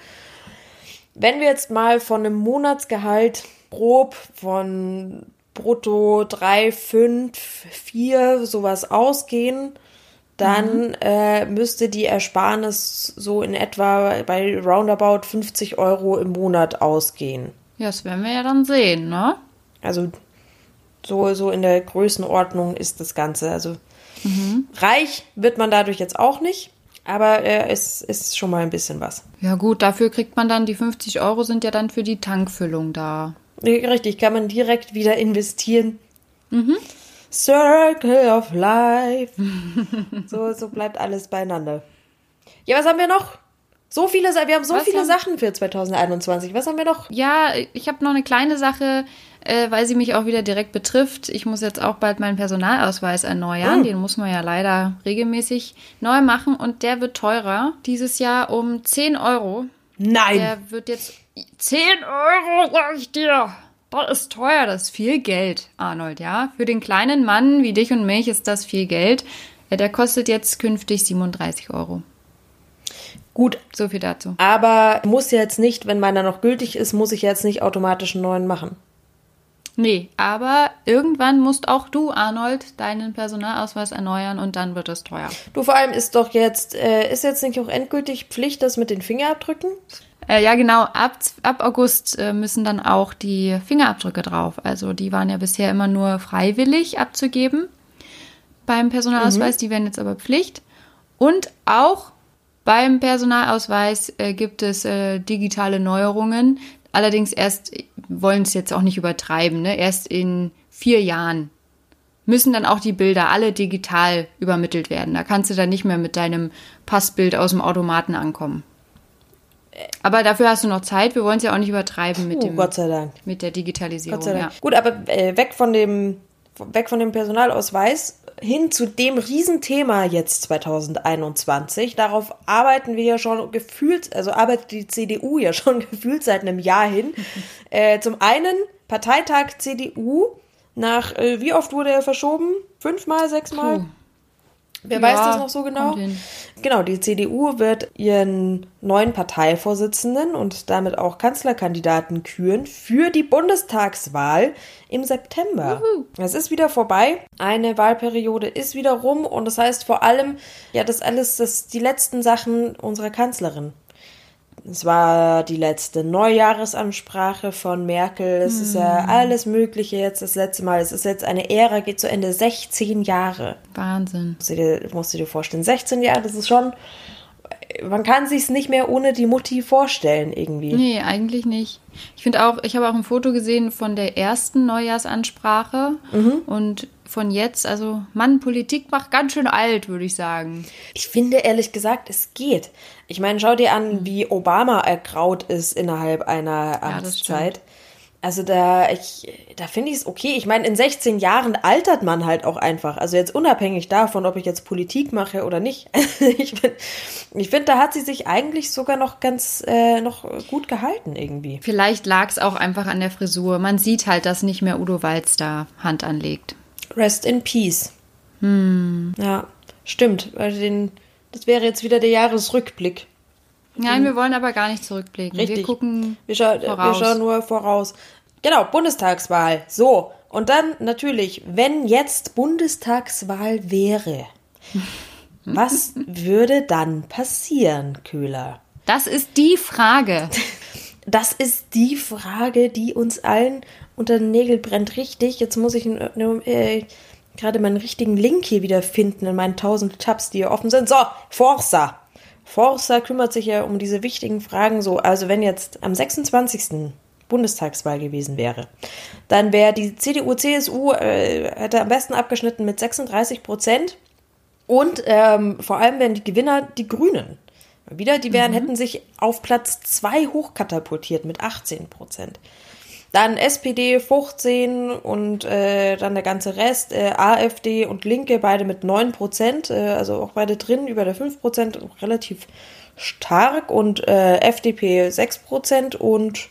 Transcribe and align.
wenn 1.14 1.40
wir 1.40 1.48
jetzt 1.48 1.72
mal 1.72 2.00
von 2.00 2.26
einem 2.26 2.36
Monatsgehalt 2.36 3.44
grob 3.70 4.16
von 4.34 5.26
brutto 5.62 6.26
3, 6.28 6.72
5, 6.72 7.38
4 7.38 8.46
sowas 8.46 8.90
ausgehen, 8.90 9.74
dann 10.38 10.96
äh, 11.02 11.46
müsste 11.46 11.90
die 11.90 12.06
Ersparnis 12.06 13.14
so 13.16 13.42
in 13.44 13.54
etwa 13.54 14.24
bei 14.26 14.60
roundabout 14.60 15.26
50 15.26 15.78
Euro 15.78 16.18
im 16.18 16.32
Monat 16.32 16.82
ausgehen. 16.82 17.52
Ja, 17.78 17.88
das 17.88 18.06
werden 18.06 18.24
wir 18.24 18.32
ja 18.32 18.44
dann 18.44 18.66
sehen, 18.66 19.10
ne? 19.10 19.36
Also 19.82 20.12
so, 21.06 21.34
so 21.34 21.52
in 21.52 21.62
der 21.62 21.82
Größenordnung 21.82 22.76
ist 22.76 23.00
das 23.00 23.16
Ganze. 23.16 23.52
Also 23.52 23.78
reich 24.78 25.24
wird 25.36 25.58
man 25.58 25.72
dadurch 25.72 25.98
jetzt 25.98 26.18
auch 26.20 26.42
nicht, 26.42 26.72
Aber 27.04 27.44
äh, 27.44 27.70
es 27.70 28.02
ist 28.02 28.38
schon 28.38 28.52
mal 28.52 28.62
ein 28.62 28.70
bisschen 28.70 29.00
was. 29.00 29.24
Ja 29.42 29.56
gut, 29.56 29.82
dafür 29.82 30.12
kriegt 30.12 30.36
man 30.36 30.48
dann, 30.48 30.68
die 30.68 30.76
50 30.76 31.20
Euro 31.22 31.42
sind 31.44 31.64
ja 31.64 31.72
dann 31.72 31.90
für 31.90 32.04
die 32.04 32.22
Tankfüllung 32.22 32.94
da. 32.94 33.34
Richtig, 33.64 34.18
kann 34.18 34.34
man 34.34 34.48
direkt 34.48 34.94
wieder 34.94 35.18
investieren. 35.18 36.00
Circle 37.32 38.30
of 38.32 38.52
Life. 38.54 39.34
so, 40.28 40.54
so 40.54 40.68
bleibt 40.70 40.98
alles 41.00 41.28
beieinander. 41.28 41.84
Ja, 42.66 42.80
was 42.80 42.86
haben 42.86 43.00
wir 43.00 43.08
noch? 43.08 43.38
So 43.94 44.08
viele, 44.08 44.30
wir 44.30 44.56
haben 44.56 44.64
so 44.64 44.74
Was 44.76 44.84
viele 44.84 45.00
haben- 45.00 45.06
Sachen 45.08 45.38
für 45.38 45.52
2021. 45.52 46.54
Was 46.54 46.66
haben 46.68 46.78
wir 46.78 46.86
noch? 46.86 47.10
Ja, 47.10 47.50
ich 47.74 47.88
habe 47.90 48.04
noch 48.04 48.12
eine 48.12 48.24
kleine 48.24 48.58
Sache, 48.58 49.06
äh, 49.44 49.70
weil 49.70 49.86
sie 49.86 49.96
mich 49.96 50.16
auch 50.16 50.26
wieder 50.26 50.44
direkt 50.44 50.72
betrifft. 50.72 51.28
Ich 51.30 51.46
muss 51.46 51.60
jetzt 51.62 51.82
auch 51.82 51.96
bald 51.96 52.20
meinen 52.22 52.38
Personalausweis 52.38 53.24
erneuern. 53.26 53.78
Hm. 53.78 53.84
Den 53.84 53.98
muss 53.98 54.16
man 54.18 54.30
ja 54.32 54.40
leider 54.42 54.94
regelmäßig 55.06 55.76
neu 56.00 56.22
machen 56.22 56.56
und 56.56 56.84
der 56.84 57.02
wird 57.02 57.18
teurer. 57.18 57.74
Dieses 57.86 58.20
Jahr 58.20 58.50
um 58.50 58.84
10 58.86 59.18
Euro. 59.18 59.66
Nein. 59.98 60.38
Der 60.38 60.72
wird 60.72 60.88
jetzt 60.88 61.14
10 61.58 61.80
Euro, 62.04 62.70
sag 62.72 62.98
ich 62.98 63.12
dir. 63.12 63.54
Das 63.90 64.10
ist 64.22 64.32
teuer, 64.32 64.66
das 64.66 64.84
ist 64.84 64.90
viel 64.92 65.20
Geld, 65.20 65.70
Arnold, 65.78 66.20
ja. 66.20 66.52
Für 66.58 66.66
den 66.66 66.80
kleinen 66.80 67.26
Mann 67.26 67.62
wie 67.64 67.74
dich 67.74 67.92
und 67.92 68.06
mich 68.06 68.28
ist 68.28 68.48
das 68.48 68.64
viel 68.66 68.86
Geld. 68.86 69.26
Der 69.70 69.90
kostet 69.90 70.28
jetzt 70.28 70.60
künftig 70.60 71.06
37 71.06 71.70
Euro. 71.72 72.02
Gut, 73.34 73.58
So 73.74 73.88
viel 73.88 74.00
dazu. 74.00 74.36
aber 74.38 75.02
muss 75.06 75.32
jetzt 75.32 75.58
nicht, 75.58 75.86
wenn 75.88 76.00
meiner 76.02 76.24
noch 76.24 76.42
gültig 76.42 76.76
ist, 76.76 76.92
muss 76.92 77.14
ich 77.14 77.22
jetzt 77.22 77.46
nicht 77.46 77.62
automatisch 77.62 78.16
einen 78.16 78.24
neuen 78.24 78.48
machen. 78.48 78.76
Nee, 79.78 80.10
aber 80.18 80.70
irgendwann 80.84 81.40
musst 81.40 81.70
auch 81.70 81.88
du, 81.88 82.12
Arnold, 82.12 82.78
deinen 82.78 83.14
Personalausweis 83.14 83.94
erneuern 83.94 84.38
und 84.38 84.58
dann 84.58 84.76
wird 84.76 84.90
es 84.90 85.06
teuer. 85.06 85.30
Du, 85.54 85.64
vor 85.64 85.76
allem 85.76 85.92
ist 85.94 86.16
doch 86.16 86.32
jetzt, 86.34 86.76
äh, 86.76 87.10
ist 87.12 87.24
jetzt 87.24 87.42
nicht 87.42 87.58
auch 87.58 87.70
endgültig 87.70 88.26
Pflicht, 88.26 88.62
das 88.62 88.76
mit 88.76 88.90
den 88.90 89.02
Fingerabdrücken? 89.02 89.70
Äh, 90.32 90.42
ja, 90.42 90.56
genau, 90.56 90.84
ab, 90.84 91.18
ab 91.44 91.62
August 91.62 92.18
äh, 92.18 92.32
müssen 92.32 92.64
dann 92.64 92.80
auch 92.80 93.14
die 93.14 93.60
Fingerabdrücke 93.66 94.22
drauf. 94.22 94.64
Also 94.64 94.94
die 94.94 95.12
waren 95.12 95.30
ja 95.30 95.36
bisher 95.36 95.70
immer 95.70 95.90
nur 95.90 96.20
freiwillig 96.20 97.00
abzugeben 97.00 97.68
beim 98.66 98.88
Personalausweis, 98.90 99.58
die 99.58 99.70
werden 99.70 99.86
jetzt 99.86 100.00
aber 100.00 100.16
Pflicht. 100.16 100.62
Und 101.18 101.52
auch 101.66 102.14
beim 102.64 103.02
Personalausweis 103.02 104.14
äh, 104.20 104.34
gibt 104.34 104.62
es 104.62 104.86
äh, 104.86 105.20
digitale 105.20 105.82
Neuerungen. 105.82 106.60
Allerdings 106.94 107.34
erst, 107.34 107.74
wollen 108.08 108.44
es 108.44 108.54
jetzt 108.54 108.72
auch 108.72 108.84
nicht 108.84 108.98
übertreiben, 108.98 109.62
ne? 109.62 109.76
erst 109.76 110.08
in 110.08 110.52
vier 110.70 111.04
Jahren 111.04 111.50
müssen 112.26 112.54
dann 112.54 112.66
auch 112.66 112.80
die 112.80 112.94
Bilder 112.94 113.28
alle 113.30 113.52
digital 113.52 114.28
übermittelt 114.40 114.90
werden. 114.90 115.14
Da 115.14 115.26
kannst 115.26 115.50
du 115.50 115.56
dann 115.56 115.68
nicht 115.68 115.84
mehr 115.84 115.98
mit 115.98 116.16
deinem 116.16 116.52
Passbild 116.86 117.36
aus 117.36 117.52
dem 117.52 117.60
Automaten 117.60 118.16
ankommen. 118.16 118.64
Aber 120.04 120.24
dafür 120.24 120.50
hast 120.50 120.64
du 120.64 120.68
noch 120.68 120.82
Zeit. 120.82 121.16
Wir 121.16 121.24
wollen 121.24 121.38
es 121.38 121.44
ja 121.44 121.54
auch 121.54 121.58
nicht 121.58 121.70
übertreiben 121.70 122.28
mit, 122.28 122.44
dem, 122.44 122.56
Gott 122.56 122.74
sei 122.74 122.88
Dank. 122.88 123.14
mit 123.26 123.42
der 123.42 123.52
Digitalisierung. 123.52 124.20
Gott 124.20 124.26
sei 124.26 124.34
Dank. 124.34 124.54
Ja. 124.54 124.60
Gut, 124.60 124.74
aber 124.74 125.08
äh, 125.08 125.36
weg 125.38 125.54
von 125.54 125.74
dem 125.74 126.18
weg 126.74 126.90
von 126.90 127.00
dem 127.00 127.12
Personalausweis 127.12 128.20
hin 128.42 128.72
zu 128.72 128.88
dem 128.88 129.18
Riesenthema 129.18 130.06
jetzt 130.06 130.44
2021. 130.44 131.96
Darauf 131.96 132.34
arbeiten 132.46 132.96
wir 132.96 133.04
ja 133.04 133.18
schon 133.18 133.52
gefühlt, 133.52 134.16
also 134.16 134.32
arbeitet 134.32 134.72
die 134.72 134.88
CDU 134.88 135.38
ja 135.38 135.54
schon 135.54 135.80
gefühlt 135.92 136.24
seit 136.24 136.42
einem 136.42 136.60
Jahr 136.60 136.88
hin. 136.88 137.14
äh, 137.70 138.00
zum 138.00 138.18
einen 138.20 138.56
Parteitag 138.88 139.58
CDU 139.60 140.40
nach, 140.76 141.16
äh, 141.16 141.40
wie 141.40 141.54
oft 141.54 141.72
wurde 141.74 141.92
er 141.92 142.02
verschoben? 142.02 142.54
Fünfmal, 142.80 143.30
sechsmal? 143.30 143.80
Puh. 143.80 143.86
Wer 144.84 144.98
Ja, 144.98 145.04
weiß 145.04 145.20
das 145.20 145.38
noch 145.38 145.50
so 145.50 145.64
genau? 145.64 145.96
Genau, 146.62 146.82
die 146.84 147.00
CDU 147.00 147.60
wird 147.60 147.92
ihren 147.98 148.66
neuen 148.82 149.14
Parteivorsitzenden 149.14 150.36
und 150.36 150.70
damit 150.70 150.98
auch 150.98 151.18
Kanzlerkandidaten 151.18 152.24
küren 152.24 152.66
für 152.66 153.12
die 153.12 153.24
Bundestagswahl 153.24 154.54
im 154.90 155.04
September. 155.04 155.82
Es 156.18 156.34
ist 156.34 156.50
wieder 156.52 156.68
vorbei. 156.70 157.20
Eine 157.38 157.78
Wahlperiode 157.78 158.48
ist 158.48 158.74
wieder 158.76 158.94
rum 158.94 159.26
und 159.26 159.46
das 159.46 159.58
heißt 159.58 159.86
vor 159.86 160.04
allem, 160.04 160.38
ja, 160.74 160.84
das 160.84 161.02
alles, 161.02 161.36
das 161.38 161.68
die 161.68 161.80
letzten 161.80 162.24
Sachen 162.24 162.76
unserer 162.76 163.12
Kanzlerin. 163.12 163.74
Es 164.70 164.86
war 164.86 165.44
die 165.44 165.56
letzte 165.56 166.04
Neujahresansprache 166.04 167.52
von 167.52 167.86
Merkel. 167.86 168.42
Es 168.42 168.60
ist 168.62 168.76
ja 168.76 169.06
alles 169.08 169.46
Mögliche 169.48 169.98
jetzt 169.98 170.22
das 170.22 170.36
letzte 170.36 170.64
Mal. 170.64 170.80
Es 170.82 170.92
ist 170.92 171.04
jetzt 171.06 171.24
eine 171.24 171.50
Ära, 171.50 171.80
geht 171.80 172.00
zu 172.00 172.08
Ende 172.08 172.32
16 172.32 173.02
Jahre 173.02 173.56
Wahnsinn. 173.74 174.36
musst 174.38 174.50
du 174.52 174.56
dir, 174.56 174.82
musst 174.94 175.14
du 175.14 175.18
dir 175.18 175.26
vorstellen. 175.28 175.64
16 175.64 176.04
Jahre, 176.04 176.22
das 176.22 176.36
ist 176.36 176.48
schon. 176.48 176.74
Man 177.84 178.04
kann 178.04 178.28
sich's 178.28 178.50
nicht 178.50 178.70
mehr 178.70 178.90
ohne 178.90 179.14
die 179.14 179.26
Mutti 179.26 179.62
vorstellen, 179.62 180.34
irgendwie. 180.34 180.74
Nee, 180.74 181.00
eigentlich 181.00 181.46
nicht. 181.46 181.80
Ich 182.16 182.24
finde 182.24 182.46
auch, 182.46 182.60
ich 182.64 182.76
habe 182.76 182.88
auch 182.90 182.94
ein 182.94 183.04
Foto 183.04 183.32
gesehen 183.34 183.72
von 183.72 183.96
der 183.96 184.18
ersten 184.18 184.66
Neujahrsansprache 184.66 185.94
Mhm. 186.12 186.42
und 186.46 186.88
von 187.12 187.30
jetzt, 187.30 187.66
also 187.66 188.02
Mann, 188.14 188.40
Politik 188.40 188.90
macht 188.90 189.12
ganz 189.12 189.34
schön 189.34 189.48
alt, 189.48 189.90
würde 189.90 190.06
ich 190.06 190.16
sagen. 190.16 190.66
Ich 190.94 191.10
finde 191.10 191.38
ehrlich 191.38 191.74
gesagt, 191.74 192.10
es 192.10 192.30
geht. 192.34 192.72
Ich 193.08 193.20
meine, 193.20 193.40
schau 193.40 193.56
dir 193.56 193.74
an, 193.74 194.06
wie 194.06 194.28
Obama 194.28 194.80
ergraut 194.80 195.44
ist 195.44 195.74
innerhalb 195.74 196.22
einer 196.22 196.82
Amtszeit. 196.82 197.60
also 198.22 198.44
da, 198.44 198.90
ich, 198.90 199.28
da 199.58 199.68
finde 199.68 199.92
ich 199.92 199.98
es 199.98 200.06
okay. 200.06 200.36
Ich 200.38 200.46
meine, 200.46 200.66
in 200.66 200.78
16 200.78 201.20
Jahren 201.20 201.58
altert 201.58 202.02
man 202.02 202.26
halt 202.26 202.46
auch 202.46 202.56
einfach. 202.56 202.96
Also 202.96 203.18
jetzt 203.18 203.36
unabhängig 203.36 203.90
davon, 203.90 204.26
ob 204.26 204.38
ich 204.38 204.46
jetzt 204.46 204.64
Politik 204.64 205.12
mache 205.12 205.44
oder 205.44 205.60
nicht. 205.60 205.90
ich 206.38 206.52
finde, 206.52 206.78
ich 207.34 207.50
find, 207.50 207.68
da 207.68 207.78
hat 207.78 207.92
sie 207.92 208.02
sich 208.02 208.26
eigentlich 208.26 208.72
sogar 208.72 208.96
noch 208.96 209.20
ganz 209.20 209.62
äh, 209.68 210.00
noch 210.00 210.24
gut 210.48 210.70
gehalten 210.70 211.18
irgendwie. 211.18 211.60
Vielleicht 211.62 212.06
lag 212.06 212.30
es 212.30 212.40
auch 212.40 212.56
einfach 212.56 212.88
an 212.88 213.02
der 213.02 213.12
Frisur. 213.12 213.60
Man 213.60 213.80
sieht 213.80 214.08
halt, 214.08 214.26
dass 214.26 214.44
nicht 214.44 214.62
mehr 214.62 214.80
Udo 214.80 215.04
Walz 215.04 215.36
da 215.36 215.68
Hand 215.78 216.06
anlegt. 216.06 216.56
Rest 216.96 217.26
in 217.26 217.44
Peace. 217.44 217.94
Ja, 218.42 219.48
stimmt. 219.84 220.32
Weil 220.34 220.54
den, 220.54 220.92
das 221.32 221.46
wäre 221.48 221.64
jetzt 221.64 221.84
wieder 221.84 222.00
der 222.00 222.10
Jahresrückblick. 222.10 223.08
Nein, 223.76 224.04
wir 224.04 224.16
wollen 224.16 224.34
aber 224.34 224.52
gar 224.52 224.70
nicht 224.70 224.84
zurückblicken. 224.84 225.38
Wir 225.38 225.48
Richtig. 225.48 225.66
gucken 225.66 226.18
Wir, 226.26 226.36
scha 226.36 226.60
wir 226.60 226.70
voraus. 226.70 227.00
schauen 227.00 227.20
nur 227.20 227.42
voraus. 227.42 227.94
Genau, 228.42 228.66
Bundestagswahl. 228.66 229.64
So. 229.68 230.12
Und 230.30 230.50
dann 230.50 230.76
natürlich, 230.80 231.44
wenn 231.46 231.88
jetzt 231.88 232.36
Bundestagswahl 232.36 233.70
wäre, 233.70 234.26
was 235.46 235.94
würde 235.96 236.64
dann 236.64 237.04
passieren, 237.04 238.00
Köhler? 238.04 238.62
Das 238.86 239.08
ist 239.08 239.38
die 239.38 239.58
Frage. 239.58 240.30
Das 241.08 241.34
ist 241.34 241.74
die 241.74 241.96
Frage, 241.96 242.70
die 242.70 242.94
uns 242.94 243.18
allen 243.24 243.66
unter 244.02 244.20
den 244.20 244.32
Nägeln 244.32 244.62
brennt. 244.62 244.98
Richtig, 244.98 245.40
jetzt 245.40 245.56
muss 245.56 245.76
ich 245.76 245.86
äh, 245.86 246.86
gerade 247.38 247.60
meinen 247.60 247.78
richtigen 247.78 248.18
Link 248.18 248.46
hier 248.46 248.62
wieder 248.62 248.82
finden 248.82 249.28
in 249.28 249.36
meinen 249.36 249.56
tausend 249.56 250.00
Tabs, 250.00 250.32
die 250.32 250.40
hier 250.40 250.52
offen 250.52 250.70
sind. 250.70 250.90
So, 250.90 250.96
Forza. 251.30 252.00
Forza 252.44 253.00
kümmert 253.00 253.32
sich 253.32 253.46
ja 253.46 253.64
um 253.64 253.80
diese 253.80 254.04
wichtigen 254.04 254.42
Fragen 254.42 254.82
so. 254.82 254.98
Also 254.98 255.28
wenn 255.28 255.42
jetzt 255.44 255.84
am 255.84 255.96
26. 255.96 256.92
Bundestagswahl 257.30 258.00
gewesen 258.00 258.36
wäre, 258.36 258.68
dann 259.30 259.54
wäre 259.54 259.72
die 259.72 259.96
CDU, 259.96 260.34
CSU, 260.34 260.92
äh, 260.92 261.50
hätte 261.56 261.80
am 261.80 261.88
besten 261.88 262.14
abgeschnitten 262.14 262.66
mit 262.66 262.80
36 262.80 263.44
Prozent. 263.44 263.98
Und 264.68 265.04
ähm, 265.06 265.60
vor 265.60 265.78
allem 265.78 266.00
wären 266.00 266.14
die 266.14 266.24
Gewinner 266.24 266.68
die 266.78 266.88
Grünen. 266.88 267.38
Wieder, 267.90 268.20
die 268.20 268.34
wären, 268.34 268.54
hätten 268.54 268.76
sich 268.76 269.02
auf 269.18 269.42
Platz 269.42 269.80
2 269.82 270.28
hochkatapultiert 270.28 271.26
mit 271.26 271.42
18 271.42 271.88
Prozent. 271.88 272.40
Dann 273.12 273.36
SPD 273.36 274.00
15 274.00 274.92
und 274.92 275.44
äh, 275.44 275.98
dann 275.98 276.14
der 276.14 276.24
ganze 276.24 276.56
Rest, 276.56 276.94
äh, 276.94 277.12
AfD 277.18 277.86
und 277.86 278.06
Linke, 278.06 278.40
beide 278.40 278.64
mit 278.64 278.84
9 278.86 279.12
Prozent, 279.12 279.70
äh, 279.70 279.90
also 279.90 280.22
auch 280.22 280.32
beide 280.32 280.56
drin, 280.56 280.88
über 280.88 281.04
der 281.04 281.16
5 281.16 281.42
Prozent, 281.42 281.80
relativ 282.02 282.48
stark 282.96 283.70
und 283.70 284.08
äh, 284.08 284.38
FDP 284.38 285.10
6 285.10 285.40
Prozent 285.40 285.96
und 285.96 286.48